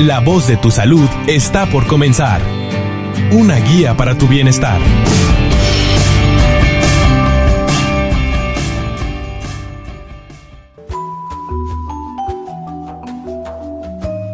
La 0.00 0.20
voz 0.20 0.46
de 0.46 0.58
tu 0.58 0.70
salud 0.70 1.08
está 1.26 1.64
por 1.64 1.86
comenzar. 1.86 2.42
Una 3.32 3.56
guía 3.56 3.96
para 3.96 4.14
tu 4.14 4.26
bienestar. 4.26 4.78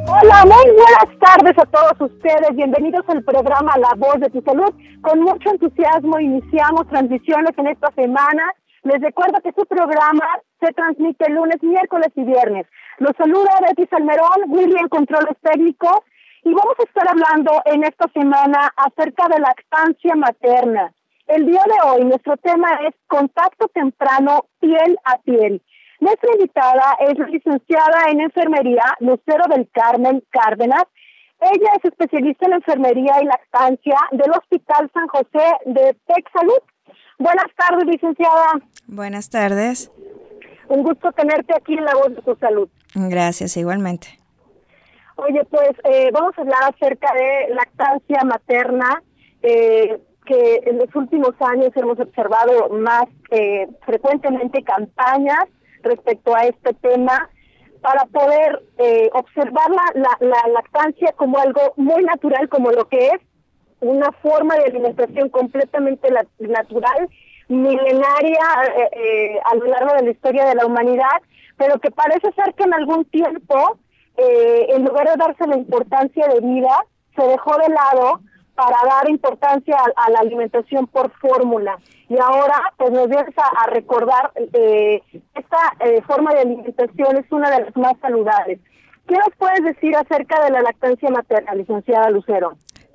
Hola, 0.09 0.45
muy 0.47 0.67
buenas 0.73 1.19
tardes 1.21 1.57
a 1.57 1.67
todos 1.67 2.11
ustedes. 2.11 2.57
Bienvenidos 2.57 3.05
al 3.07 3.23
programa 3.23 3.79
La 3.79 3.95
Voz 3.97 4.19
de 4.19 4.31
tu 4.31 4.43
Salud. 4.43 4.75
Con 5.01 5.21
mucho 5.21 5.49
entusiasmo 5.49 6.19
iniciamos 6.19 6.89
transmisiones 6.89 7.57
en 7.57 7.69
esta 7.69 7.89
semana. 7.95 8.53
Les 8.85 9.01
recuerdo 9.01 9.41
que 9.41 9.53
su 9.53 9.65
programa 9.67 10.27
se 10.61 10.73
transmite 10.73 11.31
lunes, 11.31 11.63
miércoles 11.63 12.09
y 12.17 12.25
viernes. 12.25 12.67
Los 12.99 13.13
saluda 13.17 13.51
Betty 13.61 13.87
Salmerón, 13.87 14.49
William 14.49 14.89
Controles 14.89 15.37
Técnicos, 15.41 16.01
y 16.43 16.53
vamos 16.53 16.75
a 16.79 16.83
estar 16.83 17.09
hablando 17.09 17.63
en 17.67 17.85
esta 17.85 18.09
semana 18.13 18.73
acerca 18.77 19.29
de 19.29 19.39
lactancia 19.39 20.17
materna. 20.17 20.93
El 21.29 21.47
día 21.47 21.63
de 21.65 21.89
hoy 21.89 22.05
nuestro 22.05 22.37
tema 22.39 22.69
es 22.89 22.95
contacto 23.07 23.69
temprano 23.69 24.47
piel 24.59 24.99
a 25.05 25.19
piel. 25.19 25.63
Nuestra 26.01 26.33
invitada 26.33 26.97
es 26.99 27.17
licenciada 27.31 28.11
en 28.11 28.21
enfermería 28.23 28.83
Lucero 28.99 29.45
del 29.49 29.69
Carmen 29.71 30.25
Cárdenas. 30.31 30.83
Ella 31.41 31.71
es 31.77 31.85
especialista 31.85 32.47
en 32.47 32.55
enfermería 32.55 33.23
y 33.23 33.27
lactancia 33.27 33.97
del 34.11 34.33
Hospital 34.33 34.91
San 34.93 35.07
José 35.07 35.57
de 35.67 35.97
Salud. 36.33 36.59
Buenas 37.19 37.47
tardes, 37.57 37.87
licenciada. 37.87 38.61
Buenas 38.87 39.31
tardes. 39.31 39.93
Un 40.69 40.83
gusto 40.83 41.13
tenerte 41.13 41.55
aquí 41.57 41.75
en 41.75 41.85
La 41.85 41.95
Voz 41.95 42.15
de 42.15 42.23
tu 42.23 42.35
Salud. 42.37 42.69
Gracias, 42.95 43.57
igualmente. 43.57 44.19
Oye, 45.17 45.45
pues 45.45 45.73
eh, 45.85 46.11
vamos 46.13 46.37
a 46.37 46.41
hablar 46.41 46.75
acerca 46.75 47.13
de 47.15 47.55
lactancia 47.55 48.25
materna, 48.25 49.03
eh, 49.43 50.01
que 50.25 50.63
en 50.65 50.79
los 50.79 50.95
últimos 50.95 51.35
años 51.41 51.71
hemos 51.77 51.99
observado 52.01 52.71
más 52.71 53.05
eh, 53.31 53.69
frecuentemente 53.85 54.63
campañas 54.63 55.45
respecto 55.83 56.35
a 56.35 56.47
este 56.47 56.75
tema 56.75 57.29
para 57.81 58.05
poder 58.07 58.63
eh, 58.79 59.11
observar 59.13 59.69
la, 59.71 60.17
la, 60.21 60.49
lactancia 60.55 61.13
como 61.17 61.39
algo 61.39 61.75
muy 61.77 62.03
natural, 62.05 62.49
como 62.49 62.71
lo 62.71 62.89
que 62.89 63.09
es 63.09 63.21
una 63.83 64.11
forma 64.13 64.57
de 64.57 64.65
alimentación 64.65 65.29
completamente 65.29 66.09
natural, 66.39 67.09
milenaria 67.49 68.47
eh, 68.77 68.89
eh, 68.93 69.41
a 69.45 69.55
lo 69.57 69.67
largo 69.67 69.95
de 69.95 70.03
la 70.05 70.11
historia 70.11 70.47
de 70.47 70.55
la 70.55 70.67
humanidad, 70.67 71.21
pero 71.57 71.79
que 71.79 71.91
parece 71.91 72.33
ser 72.33 72.55
que 72.55 72.65
en 72.65 72.75
algún 72.75 73.05
tiempo, 73.05 73.79
en 74.17 74.85
lugar 74.85 75.09
de 75.09 75.17
darse 75.17 75.47
la 75.47 75.57
importancia 75.57 76.27
de 76.29 76.41
vida, 76.41 76.85
se 77.17 77.23
dejó 77.23 77.57
de 77.59 77.69
lado 77.69 78.21
para 78.55 78.77
dar 78.85 79.09
importancia 79.09 79.77
a, 79.97 80.11
la 80.11 80.21
alimentación 80.21 80.87
por 80.87 81.11
fórmula. 81.19 81.79
Y 82.09 82.19
ahora, 82.19 82.73
pues 82.77 82.91
nos 82.91 83.09
vienes 83.09 83.35
a, 83.37 83.67
recordar, 83.71 84.31
eh, 84.35 85.03
esta 85.35 85.59
eh, 85.81 86.03
forma 86.03 86.35
de 86.35 86.41
alimentación 86.41 87.17
es 87.17 87.31
una 87.33 87.51
de 87.51 87.65
las 87.65 87.77
más 87.77 87.95
saludables. 88.01 88.61
¿Qué 89.09 89.17
nos 89.17 89.35
puedes 89.39 89.65
decir 89.65 89.97
acerca 89.97 90.45
de 90.45 90.51
la 90.51 90.63
lactancia 90.63 91.11
materna, 91.11 91.55
licenciada 91.55 92.11
Lucero? 92.11 92.53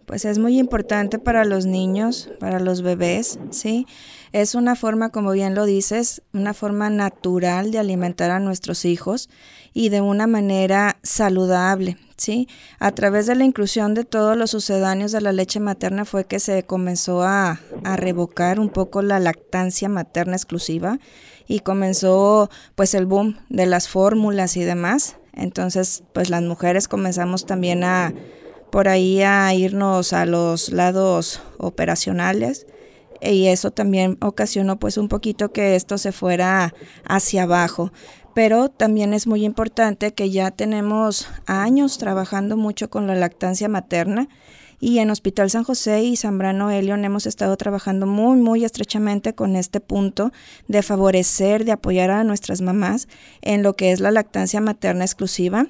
Pues 0.07 0.23
es 0.23 0.39
muy 0.39 0.57
importante 0.57 1.19
para 1.19 1.43
los 1.43 1.65
niños, 1.65 2.29
para 2.39 2.61
los 2.61 2.81
bebés, 2.81 3.39
¿sí? 3.51 3.85
Es 4.31 4.55
una 4.55 4.77
forma, 4.77 5.09
como 5.09 5.31
bien 5.33 5.53
lo 5.53 5.65
dices, 5.65 6.21
una 6.33 6.53
forma 6.53 6.89
natural 6.89 7.71
de 7.71 7.79
alimentar 7.79 8.31
a 8.31 8.39
nuestros 8.39 8.85
hijos 8.85 9.29
y 9.73 9.89
de 9.89 9.99
una 9.99 10.25
manera 10.25 10.97
saludable, 11.03 11.97
¿sí? 12.15 12.47
A 12.79 12.93
través 12.93 13.25
de 13.25 13.35
la 13.35 13.43
inclusión 13.43 13.95
de 13.95 14.05
todos 14.05 14.37
los 14.37 14.51
sucedáneos 14.51 15.11
de 15.11 15.19
la 15.19 15.33
leche 15.33 15.59
materna 15.59 16.05
fue 16.05 16.23
que 16.23 16.39
se 16.39 16.63
comenzó 16.63 17.23
a, 17.23 17.59
a 17.83 17.97
revocar 17.97 18.61
un 18.61 18.69
poco 18.69 19.01
la 19.01 19.19
lactancia 19.19 19.89
materna 19.89 20.37
exclusiva 20.37 20.99
y 21.47 21.59
comenzó 21.59 22.49
pues 22.75 22.93
el 22.93 23.07
boom 23.07 23.39
de 23.49 23.65
las 23.65 23.89
fórmulas 23.89 24.55
y 24.55 24.63
demás. 24.63 25.17
Entonces, 25.33 26.05
pues 26.13 26.29
las 26.29 26.43
mujeres 26.43 26.87
comenzamos 26.87 27.45
también 27.45 27.83
a 27.83 28.13
por 28.71 28.87
ahí 28.87 29.21
a 29.21 29.53
irnos 29.53 30.13
a 30.13 30.25
los 30.25 30.69
lados 30.69 31.41
operacionales 31.57 32.67
y 33.21 33.47
eso 33.47 33.71
también 33.71 34.17
ocasionó 34.21 34.79
pues 34.79 34.97
un 34.97 35.07
poquito 35.07 35.51
que 35.51 35.75
esto 35.75 35.97
se 35.97 36.11
fuera 36.11 36.73
hacia 37.05 37.43
abajo. 37.43 37.91
Pero 38.33 38.69
también 38.69 39.13
es 39.13 39.25
muy 39.25 39.43
importante 39.43 40.13
que 40.13 40.29
ya 40.29 40.51
tenemos 40.51 41.27
años 41.47 41.97
trabajando 41.97 42.55
mucho 42.55 42.89
con 42.89 43.07
la 43.07 43.15
lactancia 43.15 43.67
materna 43.67 44.29
y 44.79 44.99
en 44.99 45.09
Hospital 45.09 45.49
San 45.49 45.63
José 45.63 46.03
y 46.03 46.17
Zambrano 46.17 46.69
Elion 46.69 47.03
hemos 47.03 47.25
estado 47.25 47.57
trabajando 47.57 48.05
muy, 48.05 48.37
muy 48.37 48.63
estrechamente 48.63 49.33
con 49.33 49.55
este 49.55 49.79
punto 49.79 50.31
de 50.67 50.83
favorecer, 50.83 51.65
de 51.65 51.71
apoyar 51.71 52.11
a 52.11 52.23
nuestras 52.23 52.61
mamás 52.61 53.07
en 53.41 53.63
lo 53.63 53.73
que 53.73 53.91
es 53.91 53.99
la 54.01 54.11
lactancia 54.11 54.61
materna 54.61 55.03
exclusiva 55.03 55.67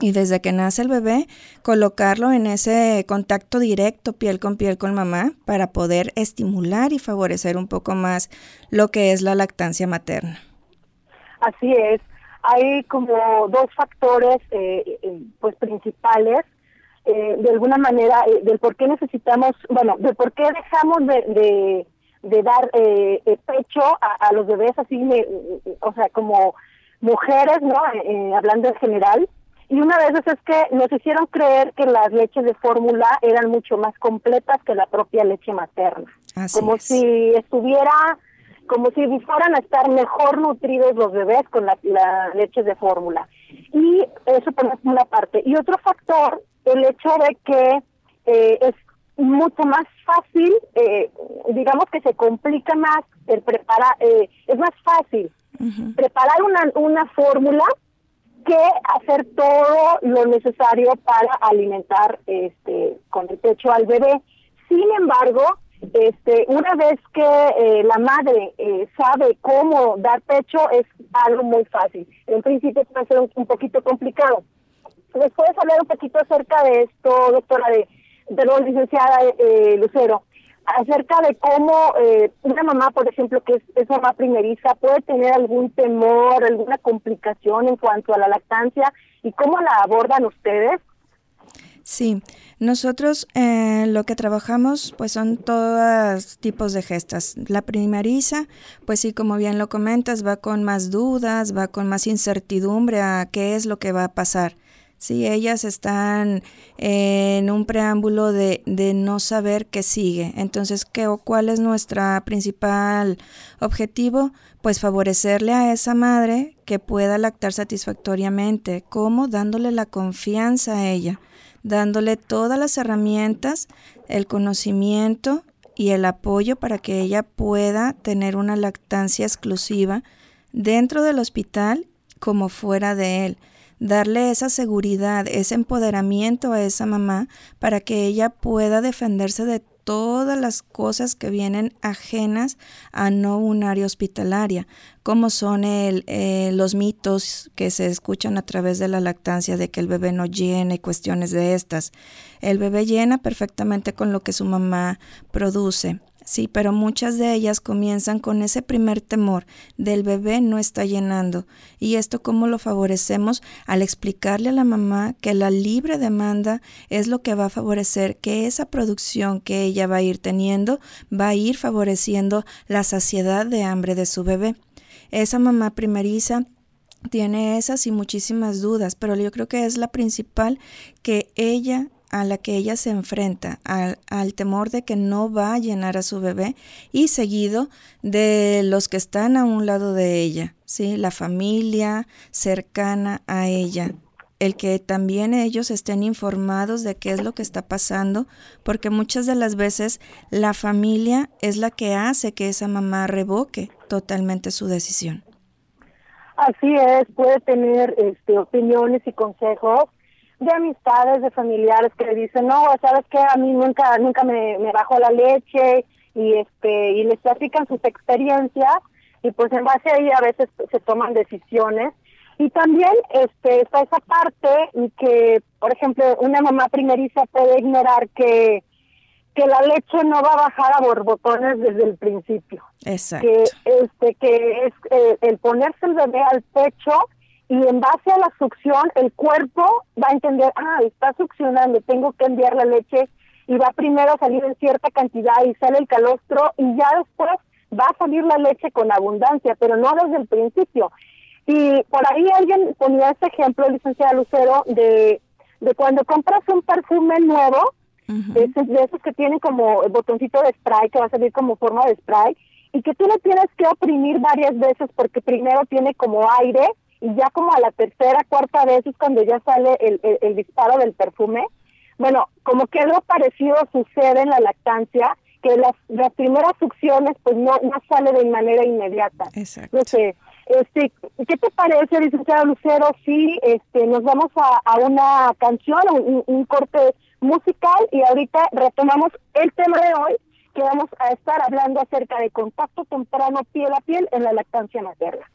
y 0.00 0.12
desde 0.12 0.40
que 0.40 0.52
nace 0.52 0.82
el 0.82 0.88
bebé, 0.88 1.26
colocarlo 1.62 2.32
en 2.32 2.46
ese 2.46 3.04
contacto 3.06 3.58
directo 3.58 4.12
piel 4.12 4.40
con 4.40 4.56
piel 4.56 4.76
con 4.76 4.94
mamá 4.94 5.32
para 5.44 5.68
poder 5.68 6.12
estimular 6.16 6.92
y 6.92 6.98
favorecer 6.98 7.56
un 7.56 7.68
poco 7.68 7.94
más 7.94 8.28
lo 8.70 8.88
que 8.88 9.12
es 9.12 9.22
la 9.22 9.34
lactancia 9.34 9.86
materna. 9.86 10.38
Así 11.40 11.72
es. 11.72 12.00
Hay 12.42 12.82
como 12.84 13.48
dos 13.48 13.66
factores 13.76 14.38
eh, 14.50 14.98
eh, 15.02 15.22
pues 15.40 15.54
principales 15.56 16.44
eh, 17.04 17.36
de 17.38 17.50
alguna 17.50 17.76
manera 17.76 18.24
del 18.42 18.58
por 18.58 18.76
qué 18.76 18.88
necesitamos, 18.88 19.52
bueno, 19.68 19.96
de 19.98 20.14
por 20.14 20.32
qué 20.32 20.42
dejamos 20.42 21.06
de, 21.06 21.86
de, 22.22 22.42
dar 22.42 22.70
pecho 22.70 23.82
a, 24.00 24.32
los 24.32 24.46
bebés 24.46 24.72
así, 24.78 24.98
o 25.80 25.92
sea, 25.92 26.08
como 26.08 26.54
mujeres, 27.00 27.60
¿no? 27.60 27.76
hablando 28.34 28.68
en 28.68 28.74
general 28.76 29.28
y 29.68 29.80
una 29.80 29.96
de 29.98 30.06
esas 30.06 30.26
es 30.26 30.40
que 30.44 30.74
nos 30.74 30.92
hicieron 30.92 31.26
creer 31.26 31.72
que 31.74 31.86
las 31.86 32.12
leches 32.12 32.44
de 32.44 32.54
fórmula 32.54 33.06
eran 33.22 33.50
mucho 33.50 33.76
más 33.76 33.98
completas 33.98 34.62
que 34.64 34.74
la 34.74 34.86
propia 34.86 35.24
leche 35.24 35.52
materna. 35.52 36.10
como 36.52 36.78
si 36.78 37.32
estuviera, 37.34 38.18
como 38.66 38.90
si 38.90 39.06
fueran 39.20 39.54
a 39.54 39.58
estar 39.58 39.88
mejor 39.88 40.38
nutridos 40.38 40.94
los 40.94 41.12
bebés 41.12 41.48
con 41.50 41.66
la, 41.66 41.78
leche 42.34 42.62
de 42.62 42.74
fórmula. 42.76 43.28
Y 43.72 44.04
eso 44.26 44.52
por 44.52 44.78
una 44.84 45.04
parte. 45.06 45.42
Y 45.44 45.56
otro 45.56 45.78
factor, 45.78 46.42
el 46.64 46.84
hecho 46.84 47.10
de 47.26 47.36
que 47.44 47.82
eh, 48.26 48.58
es 48.60 48.74
mucho 49.16 49.62
más 49.62 49.84
fácil, 50.04 50.52
eh, 50.74 51.10
digamos 51.50 51.86
que 51.90 52.00
se 52.00 52.14
complica 52.14 52.74
más 52.74 53.04
el 53.28 53.40
preparar, 53.42 53.96
eh, 54.00 54.28
es 54.46 54.58
más 54.58 54.72
fácil 54.82 55.30
preparar 55.96 56.42
una, 56.42 56.64
una 56.74 57.06
fórmula 57.06 57.64
que 58.44 58.56
hacer 58.94 59.26
todo 59.36 59.98
lo 60.02 60.26
necesario 60.26 60.92
para 61.04 61.32
alimentar 61.40 62.18
este 62.26 62.98
con 63.10 63.28
el 63.30 63.38
pecho 63.38 63.72
al 63.72 63.86
bebé. 63.86 64.20
Sin 64.68 64.84
embargo, 64.98 65.42
este 65.92 66.44
una 66.48 66.74
vez 66.74 66.98
que 67.12 67.22
eh, 67.22 67.84
la 67.84 67.98
madre 67.98 68.54
eh, 68.58 68.88
sabe 68.96 69.36
cómo 69.40 69.96
dar 69.98 70.20
pecho 70.22 70.70
es 70.70 70.86
algo 71.12 71.42
muy 71.42 71.64
fácil. 71.66 72.06
En 72.26 72.42
principio 72.42 72.84
puede 72.84 73.06
ser 73.06 73.20
un, 73.34 73.46
poquito 73.46 73.82
complicado. 73.82 74.44
¿Les 75.14 75.32
puedes 75.32 75.56
hablar 75.58 75.78
un 75.80 75.86
poquito 75.86 76.18
acerca 76.18 76.64
de 76.64 76.82
esto, 76.82 77.32
doctora, 77.32 77.66
de, 77.70 78.44
la 78.44 78.58
licenciada 78.60 79.18
eh, 79.38 79.76
Lucero? 79.78 80.24
Acerca 80.66 81.20
de 81.20 81.34
cómo 81.36 81.94
eh, 82.00 82.30
una 82.42 82.62
mamá, 82.62 82.90
por 82.90 83.08
ejemplo, 83.08 83.42
que 83.42 83.62
es, 83.74 83.88
mamá 83.88 84.12
primeriza, 84.14 84.74
puede 84.74 85.00
tener 85.02 85.32
algún 85.32 85.70
temor, 85.70 86.44
alguna 86.44 86.78
complicación 86.78 87.68
en 87.68 87.76
cuanto 87.76 88.14
a 88.14 88.18
la 88.18 88.28
lactancia 88.28 88.92
y 89.22 89.32
cómo 89.32 89.60
la 89.60 89.82
abordan 89.82 90.24
ustedes. 90.24 90.80
Sí, 91.82 92.22
nosotros 92.58 93.28
eh, 93.34 93.84
lo 93.86 94.04
que 94.04 94.16
trabajamos 94.16 94.94
pues 94.96 95.12
son 95.12 95.36
todos 95.36 96.38
tipos 96.38 96.72
de 96.72 96.80
gestas. 96.80 97.34
La 97.48 97.60
primeriza, 97.60 98.46
pues 98.86 99.00
sí, 99.00 99.12
como 99.12 99.36
bien 99.36 99.58
lo 99.58 99.68
comentas, 99.68 100.26
va 100.26 100.36
con 100.36 100.64
más 100.64 100.90
dudas, 100.90 101.54
va 101.54 101.68
con 101.68 101.86
más 101.88 102.06
incertidumbre 102.06 103.02
a 103.02 103.28
qué 103.30 103.54
es 103.54 103.66
lo 103.66 103.78
que 103.78 103.92
va 103.92 104.04
a 104.04 104.14
pasar. 104.14 104.56
Sí, 104.98 105.26
ellas 105.26 105.64
están 105.64 106.42
en 106.78 107.50
un 107.50 107.66
preámbulo 107.66 108.32
de, 108.32 108.62
de 108.64 108.94
no 108.94 109.20
saber 109.20 109.66
qué 109.66 109.82
sigue. 109.82 110.32
Entonces, 110.36 110.84
¿qué 110.84 111.08
o 111.08 111.18
cuál 111.18 111.48
es 111.48 111.60
nuestro 111.60 112.02
principal 112.24 113.18
objetivo? 113.60 114.32
Pues 114.62 114.80
favorecerle 114.80 115.52
a 115.52 115.72
esa 115.72 115.94
madre 115.94 116.56
que 116.64 116.78
pueda 116.78 117.18
lactar 117.18 117.52
satisfactoriamente. 117.52 118.82
¿Cómo? 118.88 119.28
Dándole 119.28 119.72
la 119.72 119.84
confianza 119.84 120.78
a 120.78 120.88
ella, 120.88 121.20
dándole 121.62 122.16
todas 122.16 122.58
las 122.58 122.78
herramientas, 122.78 123.68
el 124.08 124.26
conocimiento 124.26 125.44
y 125.76 125.90
el 125.90 126.04
apoyo 126.06 126.56
para 126.56 126.78
que 126.78 127.00
ella 127.00 127.22
pueda 127.24 127.92
tener 127.92 128.36
una 128.36 128.56
lactancia 128.56 129.26
exclusiva 129.26 130.02
dentro 130.52 131.02
del 131.02 131.18
hospital 131.18 131.88
como 132.20 132.48
fuera 132.48 132.94
de 132.94 133.26
él 133.26 133.38
darle 133.78 134.30
esa 134.30 134.48
seguridad, 134.48 135.26
ese 135.28 135.54
empoderamiento 135.54 136.52
a 136.52 136.62
esa 136.62 136.86
mamá 136.86 137.28
para 137.58 137.80
que 137.80 138.06
ella 138.06 138.30
pueda 138.30 138.80
defenderse 138.80 139.44
de 139.44 139.62
todas 139.84 140.40
las 140.40 140.62
cosas 140.62 141.14
que 141.14 141.30
vienen 141.30 141.74
ajenas 141.82 142.56
a 142.90 143.10
no 143.10 143.38
un 143.38 143.62
área 143.62 143.86
hospitalaria, 143.86 144.66
como 145.02 145.28
son 145.28 145.64
el, 145.64 146.04
eh, 146.06 146.50
los 146.54 146.74
mitos 146.74 147.50
que 147.54 147.70
se 147.70 147.86
escuchan 147.86 148.38
a 148.38 148.42
través 148.42 148.78
de 148.78 148.88
la 148.88 149.00
lactancia 149.00 149.56
de 149.56 149.70
que 149.70 149.80
el 149.80 149.86
bebé 149.86 150.12
no 150.12 150.24
llena 150.24 150.74
y 150.74 150.78
cuestiones 150.78 151.30
de 151.30 151.54
estas. 151.54 151.92
El 152.40 152.58
bebé 152.58 152.86
llena 152.86 153.18
perfectamente 153.18 153.92
con 153.92 154.12
lo 154.12 154.22
que 154.22 154.32
su 154.32 154.46
mamá 154.46 154.98
produce. 155.30 156.00
Sí, 156.24 156.48
pero 156.48 156.72
muchas 156.72 157.18
de 157.18 157.34
ellas 157.34 157.60
comienzan 157.60 158.18
con 158.18 158.40
ese 158.40 158.62
primer 158.62 159.02
temor 159.02 159.44
del 159.76 160.02
bebé 160.02 160.40
no 160.40 160.58
está 160.58 160.86
llenando. 160.86 161.46
¿Y 161.78 161.96
esto 161.96 162.22
cómo 162.22 162.46
lo 162.46 162.58
favorecemos? 162.58 163.42
Al 163.66 163.82
explicarle 163.82 164.48
a 164.48 164.52
la 164.52 164.64
mamá 164.64 165.14
que 165.20 165.34
la 165.34 165.50
libre 165.50 165.98
demanda 165.98 166.62
es 166.88 167.08
lo 167.08 167.20
que 167.20 167.34
va 167.34 167.46
a 167.46 167.50
favorecer 167.50 168.16
que 168.16 168.46
esa 168.46 168.70
producción 168.70 169.42
que 169.42 169.64
ella 169.64 169.86
va 169.86 169.96
a 169.96 170.02
ir 170.02 170.16
teniendo 170.16 170.80
va 171.12 171.28
a 171.28 171.34
ir 171.34 171.58
favoreciendo 171.58 172.46
la 172.68 172.84
saciedad 172.84 173.44
de 173.44 173.62
hambre 173.62 173.94
de 173.94 174.06
su 174.06 174.24
bebé. 174.24 174.56
Esa 175.10 175.38
mamá 175.38 175.74
primeriza 175.74 176.46
tiene 177.10 177.58
esas 177.58 177.86
y 177.86 177.90
muchísimas 177.90 178.62
dudas, 178.62 178.94
pero 178.94 179.14
yo 179.14 179.30
creo 179.30 179.46
que 179.46 179.66
es 179.66 179.76
la 179.76 179.88
principal 179.88 180.58
que 181.02 181.30
ella 181.34 181.90
a 182.14 182.22
la 182.22 182.38
que 182.38 182.54
ella 182.56 182.76
se 182.76 182.90
enfrenta, 182.90 183.58
al, 183.64 184.34
temor 184.34 184.70
de 184.70 184.84
que 184.84 184.94
no 184.94 185.32
va 185.32 185.54
a 185.54 185.58
llenar 185.58 185.96
a 185.96 186.02
su 186.02 186.20
bebé 186.20 186.54
y 186.92 187.08
seguido 187.08 187.66
de 188.02 188.60
los 188.62 188.86
que 188.86 188.96
están 188.96 189.36
a 189.36 189.44
un 189.44 189.66
lado 189.66 189.94
de 189.94 190.20
ella, 190.20 190.54
¿sí? 190.64 190.96
la 190.96 191.10
familia 191.10 192.06
cercana 192.30 193.22
a 193.26 193.48
ella, 193.48 193.90
el 194.38 194.54
que 194.54 194.78
también 194.78 195.34
ellos 195.34 195.72
estén 195.72 196.04
informados 196.04 196.84
de 196.84 196.94
qué 196.94 197.10
es 197.10 197.20
lo 197.20 197.32
que 197.32 197.42
está 197.42 197.62
pasando, 197.62 198.28
porque 198.62 198.90
muchas 198.90 199.26
de 199.26 199.34
las 199.34 199.56
veces 199.56 200.00
la 200.30 200.54
familia 200.54 201.30
es 201.40 201.56
la 201.56 201.72
que 201.72 201.96
hace 201.96 202.32
que 202.32 202.48
esa 202.48 202.68
mamá 202.68 203.08
revoque 203.08 203.70
totalmente 203.88 204.52
su 204.52 204.68
decisión. 204.68 205.24
Así 206.36 206.76
es, 206.76 207.06
puede 207.16 207.40
tener 207.40 207.92
este, 207.98 208.38
opiniones 208.38 209.02
y 209.04 209.12
consejos 209.12 209.86
de 210.40 210.52
amistades, 210.52 211.22
de 211.22 211.30
familiares 211.30 211.92
que 211.96 212.06
le 212.06 212.14
dicen, 212.14 212.46
no, 212.46 212.66
sabes 212.80 213.04
que 213.10 213.18
a 213.18 213.36
mí 213.36 213.52
nunca, 213.52 213.96
nunca 213.98 214.24
me, 214.24 214.58
me 214.58 214.72
bajó 214.72 214.98
la 214.98 215.10
leche 215.10 215.84
y 216.14 216.34
este, 216.34 216.92
y 216.92 217.04
les 217.04 217.18
platican 217.18 217.66
sus 217.66 217.82
experiencias 217.84 218.78
y 219.22 219.30
pues 219.32 219.50
en 219.52 219.64
base 219.64 219.90
a 219.90 219.94
ahí 219.94 220.10
a 220.10 220.20
veces 220.20 220.48
se 220.70 220.80
toman 220.80 221.14
decisiones. 221.14 221.92
Y 222.36 222.50
también 222.50 222.92
este, 223.10 223.62
está 223.62 223.82
esa 223.82 223.98
parte 224.00 224.48
y 224.74 224.90
que, 224.90 225.40
por 225.60 225.72
ejemplo, 225.72 226.16
una 226.20 226.42
mamá 226.42 226.68
primeriza 226.68 227.24
puede 227.26 227.58
ignorar 227.58 228.08
que, 228.10 228.62
que 229.34 229.46
la 229.46 229.62
leche 229.62 230.04
no 230.04 230.20
va 230.20 230.32
a 230.32 230.48
bajar 230.48 230.72
a 230.74 230.80
borbotones 230.80 231.58
desde 231.60 231.84
el 231.84 231.96
principio. 231.96 232.62
Exacto. 232.84 233.26
Que, 233.26 233.44
este, 233.64 234.14
que 234.16 234.66
es 234.66 234.72
eh, 234.90 235.16
el 235.22 235.38
ponerse 235.38 235.86
el 235.86 235.94
bebé 235.94 236.20
al 236.20 236.42
pecho 236.42 237.08
y 237.54 237.68
en 237.68 237.80
base 237.80 238.10
a 238.10 238.18
la 238.18 238.32
succión 238.36 238.90
el 238.96 239.12
cuerpo 239.12 239.84
va 240.02 240.08
a 240.08 240.12
entender, 240.12 240.52
ah, 240.56 240.78
está 240.84 241.12
succionando, 241.16 241.80
tengo 241.82 242.12
que 242.12 242.24
enviar 242.24 242.54
la 242.56 242.64
leche 242.64 243.08
y 243.46 243.56
va 243.56 243.70
primero 243.76 244.12
a 244.12 244.18
salir 244.18 244.44
en 244.44 244.56
cierta 244.56 244.90
cantidad 244.90 245.44
y 245.46 245.54
sale 245.54 245.78
el 245.78 245.86
calostro 245.86 246.52
y 246.56 246.76
ya 246.76 246.88
después 246.98 247.30
va 247.72 247.84
a 247.84 247.96
salir 247.96 248.24
la 248.24 248.38
leche 248.38 248.72
con 248.72 248.90
abundancia, 248.90 249.56
pero 249.60 249.76
no 249.76 249.92
desde 249.92 250.16
el 250.16 250.26
principio. 250.26 250.90
Y 251.46 251.82
por 251.84 252.02
ahí 252.10 252.26
alguien 252.34 252.74
ponía 252.76 253.10
este 253.10 253.28
ejemplo, 253.28 253.68
licenciada 253.68 254.14
Lucero, 254.14 254.64
de, 254.66 255.20
de 255.60 255.74
cuando 255.74 256.04
compras 256.04 256.40
un 256.48 256.62
perfume 256.62 257.20
nuevo, 257.20 257.74
de, 258.06 258.44
esos, 258.44 258.66
de 258.66 258.82
esos 258.82 259.00
que 259.00 259.12
tienen 259.12 259.38
como 259.38 259.82
botoncito 259.90 260.42
de 260.42 260.52
spray, 260.54 260.90
que 260.90 260.98
va 260.98 261.06
a 261.06 261.10
salir 261.10 261.32
como 261.32 261.56
forma 261.56 261.86
de 261.86 261.96
spray, 261.96 262.36
y 262.72 262.82
que 262.82 262.94
tú 262.94 263.06
le 263.06 263.18
tienes 263.18 263.46
que 263.56 263.66
oprimir 263.66 264.18
varias 264.18 264.58
veces 264.58 264.90
porque 264.96 265.20
primero 265.20 265.60
tiene 265.68 265.94
como 265.94 266.28
aire 266.40 266.68
y 267.04 267.14
ya 267.16 267.28
como 267.30 267.52
a 267.52 267.60
la 267.60 267.70
tercera, 267.70 268.24
cuarta 268.26 268.64
vez 268.64 268.86
es 268.86 268.96
cuando 268.96 269.22
ya 269.22 269.38
sale 269.40 269.76
el, 269.80 270.00
el, 270.22 270.36
disparo 270.36 270.78
del 270.78 270.94
perfume. 270.94 271.44
Bueno, 271.98 272.28
como 272.42 272.66
que 272.66 272.80
algo 272.80 273.02
parecido 273.02 273.56
sucede 273.72 274.22
en 274.22 274.30
la 274.30 274.40
lactancia, 274.40 275.14
que 275.42 275.54
las, 275.58 275.74
las 275.88 276.10
primeras 276.14 276.52
succiones 276.58 277.14
pues 277.22 277.36
no, 277.36 277.52
no 277.62 277.82
sale 277.90 278.10
de 278.12 278.24
manera 278.30 278.64
inmediata. 278.64 279.26
Exacto. 279.34 279.76
este, 279.76 280.12
¿Qué 281.28 281.36
te 281.36 281.50
parece, 281.50 282.00
licenciado 282.00 282.46
Lucero, 282.46 282.88
si 283.04 283.38
este, 283.42 283.86
nos 283.86 284.02
vamos 284.02 284.30
a, 284.36 284.62
a 284.64 284.78
una 284.78 285.34
canción, 285.36 285.82
un, 285.92 286.24
un 286.26 286.44
corte 286.46 286.94
musical 287.20 287.86
y 287.92 288.00
ahorita 288.00 288.48
retomamos 288.52 289.12
el 289.34 289.52
tema 289.52 289.78
de 289.78 289.92
hoy, 289.94 290.16
que 290.54 290.62
vamos 290.62 290.88
a 290.98 291.10
estar 291.10 291.42
hablando 291.42 291.82
acerca 291.82 292.18
de 292.18 292.30
contacto 292.30 292.86
temprano 292.86 293.40
piel 293.52 293.72
a 293.74 293.80
piel 293.82 294.08
en 294.10 294.22
la 294.22 294.32
lactancia 294.32 294.82
materna. 294.82 295.28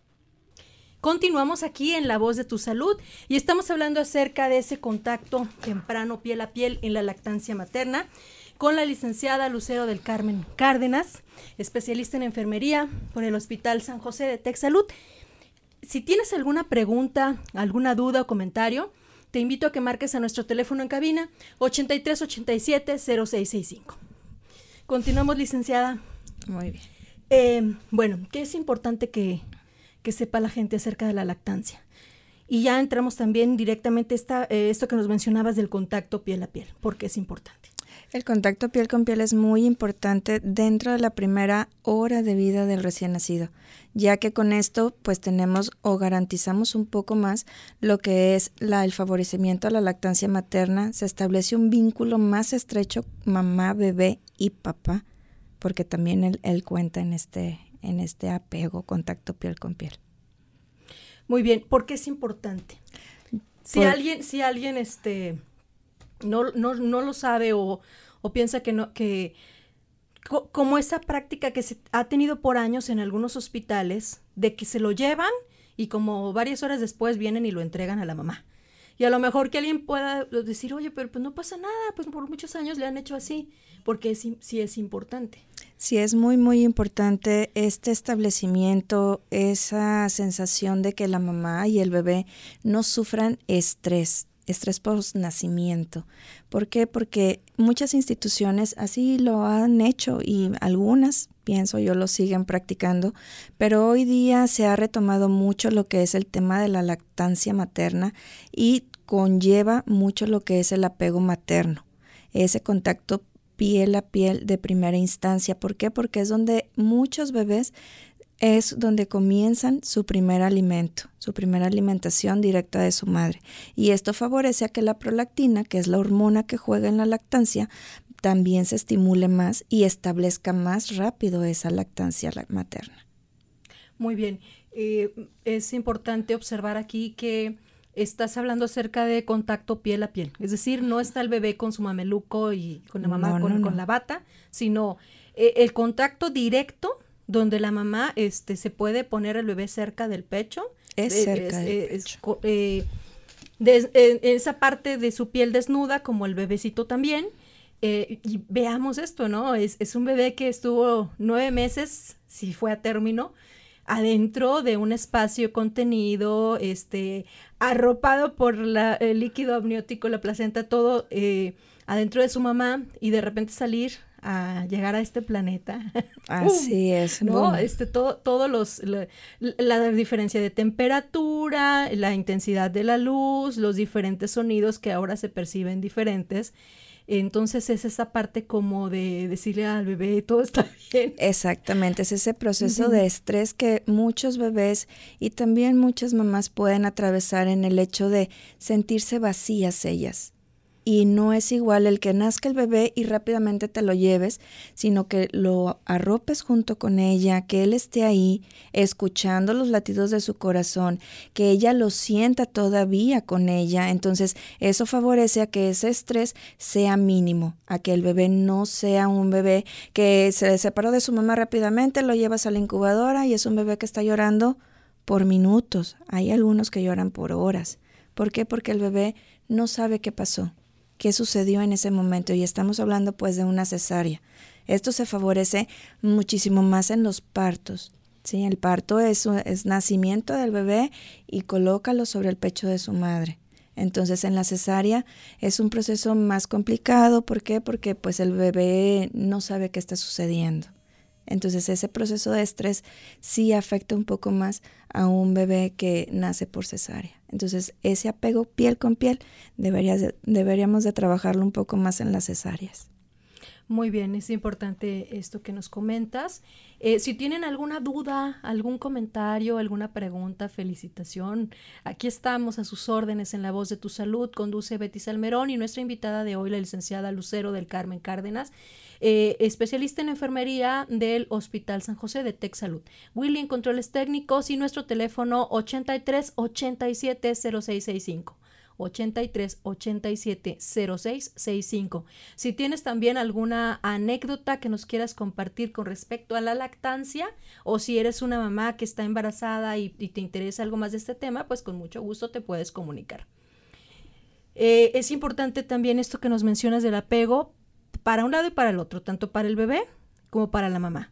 Continuamos 1.02 1.64
aquí 1.64 1.96
en 1.96 2.08
La 2.10 2.18
Voz 2.18 2.36
de 2.36 2.44
tu 2.44 2.58
Salud 2.58 2.98
y 3.30 3.38
estamos 3.38 3.72
hablando 3.72 4.02
acerca 4.02 4.50
de 4.50 4.58
ese 4.58 4.82
contacto 4.82 5.48
temprano 5.62 6.20
piel 6.20 6.42
a 6.42 6.52
piel 6.52 6.78
en 6.82 6.94
la 6.94 7.02
lactancia 7.02 7.56
materna 7.56 8.06
con 8.58 8.76
la 8.76 8.84
licenciada 8.84 9.48
Lucero 9.48 9.86
del 9.86 10.02
Carmen 10.02 10.46
Cárdenas, 10.58 11.24
especialista 11.58 12.18
en 12.18 12.24
enfermería 12.24 12.90
por 13.14 13.24
el 13.24 13.34
Hospital 13.34 13.82
San 13.82 14.00
José 14.00 14.26
de 14.26 14.38
Texalud. 14.38 14.84
Si 15.84 16.02
tienes 16.02 16.34
alguna 16.34 16.66
pregunta, 16.66 17.42
alguna 17.54 17.96
duda 17.96 18.24
o 18.24 18.28
comentario, 18.28 18.92
te 19.32 19.40
invito 19.40 19.68
a 19.68 19.72
que 19.72 19.80
marques 19.80 20.16
a 20.16 20.20
nuestro 20.20 20.46
teléfono 20.46 20.84
en 20.84 20.90
cabina 20.90 21.30
8387-0665. 21.60 23.96
Continuamos, 24.86 25.38
licenciada. 25.38 26.02
Muy 26.46 26.72
bien. 26.72 26.84
Eh, 27.30 27.74
bueno, 27.90 28.28
¿qué 28.34 28.42
es 28.42 28.54
importante 28.54 29.10
que 29.10 29.44
que 30.02 30.12
sepa 30.12 30.40
la 30.40 30.50
gente 30.50 30.76
acerca 30.76 31.08
de 31.08 31.14
la 31.14 31.26
lactancia. 31.26 31.82
Y 32.48 32.64
ya 32.64 32.80
entramos 32.80 33.16
también 33.16 33.58
directamente 33.58 34.16
esta, 34.16 34.46
eh, 34.50 34.70
esto 34.70 34.88
que 34.88 34.96
nos 34.96 35.08
mencionabas 35.08 35.56
del 35.56 35.70
contacto 35.70 36.24
piel 36.24 36.42
a 36.42 36.48
piel, 36.48 36.68
porque 36.82 37.06
es 37.06 37.16
importante. 37.16 37.70
El 38.12 38.24
contacto 38.24 38.70
piel 38.70 38.88
con 38.88 39.06
piel 39.06 39.22
es 39.22 39.36
muy 39.36 39.66
importante 39.66 40.40
dentro 40.40 40.92
de 40.92 40.98
la 40.98 41.12
primera 41.12 41.70
hora 41.84 42.24
de 42.24 42.34
vida 42.34 42.66
del 42.66 42.82
recién 42.82 43.12
nacido, 43.12 43.50
ya 43.94 44.18
que 44.18 44.34
con 44.34 44.52
esto 44.52 44.96
pues 45.04 45.20
tenemos 45.20 45.70
o 45.82 46.00
garantizamos 46.00 46.74
un 46.74 46.88
poco 46.88 47.16
más 47.16 47.46
lo 47.82 48.00
que 48.00 48.36
es 48.36 48.52
la, 48.58 48.84
el 48.84 48.94
favorecimiento 48.94 49.68
a 49.68 49.72
la 49.72 49.82
lactancia 49.82 50.28
materna, 50.28 50.92
se 50.92 51.06
establece 51.06 51.56
un 51.56 51.70
vínculo 51.70 52.18
más 52.18 52.52
estrecho 52.52 53.06
mamá, 53.26 53.74
bebé 53.74 54.20
y 54.40 54.50
papá, 54.50 55.06
porque 55.60 55.86
también 55.86 56.24
él, 56.24 56.40
él 56.42 56.64
cuenta 56.64 57.02
en 57.02 57.14
este, 57.14 57.60
en 57.82 58.00
este 58.00 58.30
apego, 58.30 58.84
contacto 58.84 59.36
piel 59.36 59.60
con 59.60 59.76
piel. 59.76 59.94
Muy 61.28 61.42
bien, 61.44 61.64
¿por 61.68 61.86
qué 61.86 61.94
es 61.94 62.08
importante? 62.08 62.78
Si 63.64 63.84
alguien, 63.84 64.24
si 64.24 64.42
alguien 64.42 64.78
este, 64.78 65.40
no, 66.24 66.52
no, 66.52 66.74
no 66.74 67.02
lo 67.02 67.14
sabe 67.14 67.54
o, 67.54 67.82
o, 68.22 68.34
piensa 68.34 68.62
que 68.62 68.74
no, 68.74 68.94
que 68.94 69.36
como 70.52 70.78
esa 70.78 71.00
práctica 71.00 71.52
que 71.52 71.62
se 71.62 71.78
ha 71.92 72.06
tenido 72.06 72.42
por 72.42 72.58
años 72.58 72.90
en 72.90 73.00
algunos 73.00 73.36
hospitales, 73.36 74.22
de 74.36 74.56
que 74.56 74.66
se 74.66 74.80
lo 74.80 74.92
llevan 74.92 75.32
y 75.78 75.88
como 75.88 76.34
varias 76.34 76.64
horas 76.64 76.80
después 76.80 77.18
vienen 77.18 77.46
y 77.46 77.52
lo 77.52 77.62
entregan 77.62 78.00
a 78.00 78.06
la 78.06 78.16
mamá. 78.16 78.44
Y 79.00 79.06
a 79.06 79.10
lo 79.10 79.18
mejor 79.18 79.50
que 79.50 79.58
alguien 79.58 79.86
pueda 79.86 80.26
decir, 80.26 80.74
oye, 80.74 80.92
pero 80.92 81.10
pues 81.10 81.24
no 81.24 81.34
pasa 81.34 81.58
nada, 81.58 81.74
pues 81.96 82.08
por 82.10 82.30
muchos 82.30 82.56
años 82.56 82.78
le 82.78 82.86
han 82.86 82.98
hecho 82.98 83.16
así, 83.16 83.50
porque 83.84 84.14
sí 84.14 84.60
es 84.60 84.78
importante. 84.78 85.40
Sí, 85.78 85.98
es 85.98 86.14
muy, 86.14 86.36
muy 86.36 86.64
importante 86.64 87.52
este 87.56 87.92
establecimiento, 87.92 89.22
esa 89.32 90.10
sensación 90.10 90.82
de 90.82 90.94
que 90.94 91.08
la 91.08 91.20
mamá 91.20 91.70
y 91.70 91.80
el 91.80 91.90
bebé 91.90 92.26
no 92.64 92.84
sufran 92.84 93.40
estrés, 93.48 94.28
estrés 94.52 94.80
por 94.80 95.00
nacimiento. 95.14 96.06
¿Por 96.50 96.68
qué? 96.68 96.88
Porque 96.88 97.42
muchas 97.58 97.94
instituciones 97.94 98.76
así 98.78 99.18
lo 99.18 99.46
han 99.46 99.82
hecho 99.82 100.20
y 100.24 100.52
algunas, 100.62 101.30
pienso 101.44 101.80
yo, 101.80 101.96
lo 101.96 102.08
siguen 102.08 102.46
practicando, 102.46 103.14
pero 103.58 103.88
hoy 103.88 104.06
día 104.06 104.48
se 104.48 104.66
ha 104.66 104.76
retomado 104.76 105.30
mucho 105.30 105.72
lo 105.72 105.88
que 105.88 106.02
es 106.02 106.16
el 106.16 106.26
tema 106.26 106.62
de 106.62 106.70
la 106.70 106.82
lactancia 106.82 107.54
materna 107.54 108.14
y 108.52 108.86
conlleva 109.06 109.84
mucho 109.88 110.28
lo 110.28 110.42
que 110.42 110.60
es 110.60 110.72
el 110.72 110.84
apego 110.84 111.20
materno, 111.20 111.86
ese 112.32 112.62
contacto 112.62 113.24
piel 113.56 113.94
a 113.96 114.02
piel 114.02 114.46
de 114.46 114.58
primera 114.58 114.96
instancia. 114.96 115.60
¿Por 115.60 115.76
qué? 115.76 115.92
Porque 115.92 116.22
es 116.22 116.30
donde 116.30 116.70
muchos 116.78 117.34
bebés 117.34 117.74
es 118.40 118.80
donde 118.80 119.08
comienzan 119.08 119.82
su 119.84 120.06
primer 120.06 120.42
alimento, 120.42 121.04
su 121.18 121.34
primera 121.34 121.66
alimentación 121.68 122.42
directa 122.42 122.80
de 122.80 122.92
su 122.92 123.06
madre. 123.06 123.42
Y 123.76 123.92
esto 123.92 124.14
favorece 124.14 124.66
a 124.66 124.70
que 124.70 124.82
la 124.82 124.98
prolactina, 124.98 125.64
que 125.64 125.78
es 125.78 125.88
la 125.88 126.00
hormona 126.00 126.44
que 126.44 126.58
juega 126.58 126.88
en 126.88 126.98
la 126.98 127.06
lactancia, 127.06 127.70
también 128.22 128.66
se 128.66 128.76
estimule 128.76 129.28
más 129.28 129.66
y 129.70 129.84
establezca 129.84 130.54
más 130.54 130.96
rápido 130.96 131.44
esa 131.44 131.70
lactancia 131.70 132.32
materna. 132.50 133.06
Muy 133.98 134.16
bien. 134.16 134.40
Eh, 134.72 135.14
es 135.46 135.74
importante 135.74 136.36
observar 136.36 136.78
aquí 136.78 137.12
que 137.12 137.58
estás 137.96 138.38
hablando 138.38 138.66
acerca 138.66 139.06
de 139.06 139.26
contacto 139.26 139.82
piel 139.82 140.04
a 140.04 140.14
piel. 140.14 140.32
Es 140.40 140.52
decir, 140.52 140.84
no 140.84 141.00
está 141.00 141.22
el 141.22 141.28
bebé 141.28 141.58
con 141.58 141.74
su 141.74 141.82
mameluco 141.82 142.54
y 142.54 142.84
con 142.92 143.02
la 143.02 143.08
mamá 143.08 143.40
con, 143.40 143.76
la 143.76 143.86
bata, 143.86 144.24
sino 144.52 144.98
eh, 145.34 145.54
el 145.58 145.74
contacto 145.74 146.30
directo 146.30 147.00
donde 147.30 147.60
la 147.60 147.72
mamá 147.72 148.12
este, 148.16 148.56
se 148.56 148.72
puede 148.72 149.04
poner 149.04 149.38
el 149.38 149.46
bebé 149.46 149.68
cerca 149.68 150.08
del 150.08 150.24
pecho. 150.24 150.64
Es 150.96 151.14
eh, 151.16 151.24
cerca 151.24 151.60
del 151.60 151.88
pecho. 151.88 152.40
esa 154.22 154.60
parte 154.60 154.98
de 154.98 155.12
su 155.12 155.30
piel 155.30 155.54
desnuda, 155.54 156.02
como 156.02 156.26
el 156.26 156.34
bebecito 156.34 156.88
también. 156.88 157.28
y 157.82 158.42
veamos 158.50 158.98
esto, 158.98 159.30
¿no? 159.30 159.54
Es, 159.56 159.78
es 159.80 159.96
un 159.96 160.06
bebé 160.06 160.34
que 160.34 160.48
estuvo 160.48 161.12
nueve 161.20 161.52
meses, 161.52 162.18
si 162.28 162.52
fue 162.52 162.72
a 162.72 162.82
término, 162.82 163.32
adentro 163.86 164.62
de 164.62 164.78
un 164.78 164.92
espacio 164.92 165.54
contenido, 165.54 166.58
este, 166.58 167.26
arropado 167.60 168.36
por 168.36 168.58
la, 168.58 168.96
el 168.96 169.20
líquido 169.20 169.56
amniótico, 169.56 170.10
la 170.10 170.22
placenta, 170.22 170.64
todo 170.64 171.08
eh, 171.10 171.54
adentro 171.88 172.22
de 172.22 172.30
su 172.30 172.40
mamá 172.40 172.84
y 173.00 173.12
de 173.12 173.22
repente 173.22 173.54
salir 173.54 173.94
a 174.22 174.66
llegar 174.70 174.96
a 174.96 175.02
este 175.02 175.22
planeta. 175.22 175.92
Así 176.28 176.92
es. 176.92 177.22
¿No? 177.22 177.56
Este, 177.56 177.86
todo, 177.86 178.18
todos 178.18 178.50
los, 178.50 178.82
la, 179.40 179.92
diferencia 179.92 180.42
de 180.42 180.50
temperatura, 180.50 181.90
la 181.94 182.14
intensidad 182.14 182.72
de 182.72 182.84
la 182.84 182.98
luz, 182.98 183.58
los 183.58 183.76
diferentes 183.76 184.32
sonidos 184.32 184.80
que 184.80 184.92
ahora 184.92 185.18
se 185.18 185.30
perciben 185.30 185.82
diferentes. 185.82 186.54
Entonces 187.08 187.72
es 187.72 187.86
esa 187.86 188.12
parte 188.12 188.46
como 188.46 188.92
de 188.92 189.28
decirle 189.28 189.66
al 189.66 189.84
bebé 189.84 190.22
todo 190.22 190.42
está 190.42 190.68
bien. 190.94 191.16
Exactamente, 191.18 192.04
es 192.04 192.12
ese 192.12 192.36
proceso 192.36 192.88
de 192.90 193.08
estrés 193.08 193.56
que 193.56 193.82
muchos 193.88 194.38
bebés 194.38 194.88
y 195.18 195.32
también 195.32 195.78
muchas 195.78 196.14
mamás 196.14 196.50
pueden 196.50 196.86
atravesar 196.86 197.48
en 197.48 197.66
el 197.66 197.80
hecho 197.80 198.10
de 198.10 198.30
sentirse 198.60 199.18
vacías 199.18 199.86
ellas 199.86 200.34
y 200.86 201.06
no 201.06 201.34
es 201.34 201.52
igual 201.52 201.88
el 201.88 202.00
que 202.00 202.14
nazca 202.14 202.50
el 202.50 202.56
bebé 202.56 202.94
y 202.96 203.04
rápidamente 203.04 203.68
te 203.68 203.82
lo 203.82 203.94
lleves, 203.94 204.40
sino 204.74 205.08
que 205.08 205.28
lo 205.32 205.80
arropes 205.86 206.42
junto 206.42 206.78
con 206.78 207.00
ella, 207.00 207.46
que 207.46 207.64
él 207.64 207.74
esté 207.74 208.04
ahí 208.04 208.42
escuchando 208.74 209.54
los 209.54 209.68
latidos 209.68 210.10
de 210.10 210.22
su 210.22 210.38
corazón, 210.38 211.00
que 211.34 211.52
ella 211.52 211.74
lo 211.74 211.90
sienta 211.90 212.46
todavía 212.46 213.22
con 213.22 213.50
ella. 213.50 213.90
Entonces 213.90 214.36
eso 214.60 214.86
favorece 214.86 215.42
a 215.42 215.48
que 215.48 215.70
ese 215.70 215.90
estrés 215.90 216.36
sea 216.58 216.98
mínimo, 216.98 217.56
a 217.68 217.80
que 217.80 217.94
el 217.94 218.02
bebé 218.02 218.30
no 218.30 218.66
sea 218.66 219.08
un 219.08 219.30
bebé 219.30 219.66
que 219.94 220.32
se 220.32 220.58
separó 220.58 220.92
de 220.92 221.02
su 221.02 221.12
mamá 221.12 221.36
rápidamente, 221.36 222.02
lo 222.02 222.16
llevas 222.16 222.46
a 222.46 222.52
la 222.52 222.60
incubadora 222.60 223.28
y 223.28 223.34
es 223.34 223.46
un 223.46 223.56
bebé 223.56 223.78
que 223.78 223.86
está 223.86 224.02
llorando 224.02 224.58
por 225.06 225.26
minutos. 225.26 225.98
Hay 226.08 226.32
algunos 226.32 226.72
que 226.72 226.84
lloran 226.84 227.12
por 227.12 227.32
horas. 227.32 227.80
¿Por 228.14 228.32
qué? 228.32 228.46
Porque 228.46 228.72
el 228.72 228.80
bebé 228.80 229.16
no 229.48 229.68
sabe 229.68 230.00
qué 230.00 230.12
pasó 230.12 230.52
qué 231.00 231.14
sucedió 231.14 231.62
en 231.62 231.74
ese 231.74 231.90
momento 231.90 232.34
y 232.34 232.44
estamos 232.44 232.80
hablando 232.80 233.14
pues 233.14 233.36
de 233.38 233.46
una 233.46 233.66
cesárea. 233.66 234.22
Esto 234.68 234.92
se 234.92 235.08
favorece 235.08 235.68
muchísimo 236.04 236.62
más 236.62 236.92
en 236.92 237.02
los 237.02 237.22
partos. 237.22 237.92
¿sí? 238.24 238.44
El 238.44 238.58
parto 238.58 239.00
es, 239.00 239.26
es 239.46 239.66
nacimiento 239.66 240.34
del 240.34 240.52
bebé 240.52 240.92
y 241.26 241.42
colócalo 241.42 242.06
sobre 242.06 242.30
el 242.30 242.36
pecho 242.36 242.68
de 242.68 242.78
su 242.78 242.94
madre. 242.94 243.40
Entonces 243.76 244.26
en 244.26 244.36
la 244.36 244.44
cesárea 244.44 245.06
es 245.40 245.62
un 245.62 245.70
proceso 245.70 246.14
más 246.16 246.48
complicado. 246.48 247.26
¿Por 247.26 247.42
qué? 247.44 247.62
Porque 247.62 247.96
pues 247.96 248.20
el 248.20 248.34
bebé 248.34 249.10
no 249.14 249.40
sabe 249.40 249.72
qué 249.72 249.80
está 249.80 249.96
sucediendo. 249.96 250.68
Entonces 251.26 251.70
ese 251.70 251.88
proceso 251.88 252.32
de 252.32 252.42
estrés 252.42 252.84
sí 253.22 253.54
afecta 253.54 253.96
un 253.96 254.04
poco 254.04 254.32
más 254.32 254.62
a 254.94 255.08
un 255.08 255.34
bebé 255.34 255.74
que 255.78 256.10
nace 256.12 256.46
por 256.46 256.66
cesárea. 256.66 257.19
Entonces 257.32 257.74
ese 257.84 258.10
apego 258.10 258.46
piel 258.46 258.78
con 258.78 258.96
piel 258.96 259.20
deberíamos 259.58 260.84
de 260.84 260.94
trabajarlo 260.94 261.44
un 261.44 261.52
poco 261.52 261.78
más 261.78 262.02
en 262.02 262.12
las 262.12 262.26
cesáreas. 262.26 262.89
Muy 263.70 263.92
bien, 263.92 264.16
es 264.16 264.32
importante 264.32 265.20
esto 265.20 265.44
que 265.44 265.52
nos 265.52 265.70
comentas. 265.70 266.42
Eh, 266.80 266.98
si 266.98 267.14
tienen 267.14 267.44
alguna 267.44 267.80
duda, 267.80 268.40
algún 268.42 268.80
comentario, 268.80 269.60
alguna 269.60 269.94
pregunta, 269.94 270.50
felicitación, 270.50 271.54
aquí 271.84 272.08
estamos 272.08 272.58
a 272.58 272.64
sus 272.64 272.90
órdenes 272.90 273.36
en 273.36 273.44
La 273.44 273.52
Voz 273.52 273.70
de 273.70 273.78
tu 273.78 273.90
Salud. 273.90 274.32
Conduce 274.32 274.80
Betty 274.80 274.98
Salmerón 274.98 275.52
y 275.52 275.58
nuestra 275.58 275.84
invitada 275.84 276.24
de 276.24 276.36
hoy, 276.36 276.50
la 276.50 276.58
licenciada 276.58 277.12
Lucero 277.12 277.52
del 277.52 277.68
Carmen 277.68 278.00
Cárdenas. 278.00 278.52
Eh, 279.02 279.38
especialista 279.40 280.02
en 280.02 280.10
enfermería 280.10 280.88
del 280.90 281.28
Hospital 281.30 281.84
San 281.84 281.94
José 281.94 282.24
de 282.24 282.34
Tech 282.34 282.56
Salud. 282.56 282.82
Willy 283.14 283.38
en 283.38 283.48
controles 283.48 283.92
técnicos 283.92 284.50
y 284.50 284.58
nuestro 284.58 284.86
teléfono 284.86 285.48
83 285.52 286.34
87 286.34 287.36
0665. 287.36 288.36
83 288.80 289.60
87 289.64 290.58
0665. 290.60 292.06
Si 292.36 292.54
tienes 292.54 292.84
también 292.84 293.18
alguna 293.18 293.80
anécdota 293.84 294.60
que 294.60 294.70
nos 294.70 294.86
quieras 294.86 295.14
compartir 295.14 295.72
con 295.72 295.86
respecto 295.86 296.36
a 296.36 296.42
la 296.42 296.56
lactancia 296.56 297.28
o 297.64 297.80
si 297.80 298.00
eres 298.00 298.22
una 298.22 298.40
mamá 298.40 298.78
que 298.78 298.86
está 298.86 299.04
embarazada 299.04 299.78
y, 299.78 299.90
te 299.90 300.22
interesa 300.22 300.64
algo 300.64 300.78
más 300.78 300.92
de 300.92 300.98
este 300.98 301.16
tema, 301.16 301.48
pues 301.48 301.62
con 301.62 301.76
mucho 301.76 302.02
gusto 302.02 302.32
te 302.32 302.42
puedes 302.42 302.72
comunicar. 302.72 303.28
Eh, 304.56 304.92
es 304.96 305.12
importante 305.12 305.64
también 305.64 306.00
esto 306.00 306.20
que 306.20 306.30
nos 306.30 306.44
mencionas 306.44 306.84
del 306.84 306.96
apego, 306.96 307.54
para 308.04 308.26
un 308.26 308.32
lado 308.32 308.48
y 308.48 308.52
para 308.52 308.70
el 308.70 308.80
otro, 308.80 309.02
tanto 309.02 309.32
para 309.32 309.48
el 309.48 309.56
bebé 309.56 309.82
como 310.30 310.52
para 310.52 310.70
la 310.70 310.80
mamá. 310.80 311.12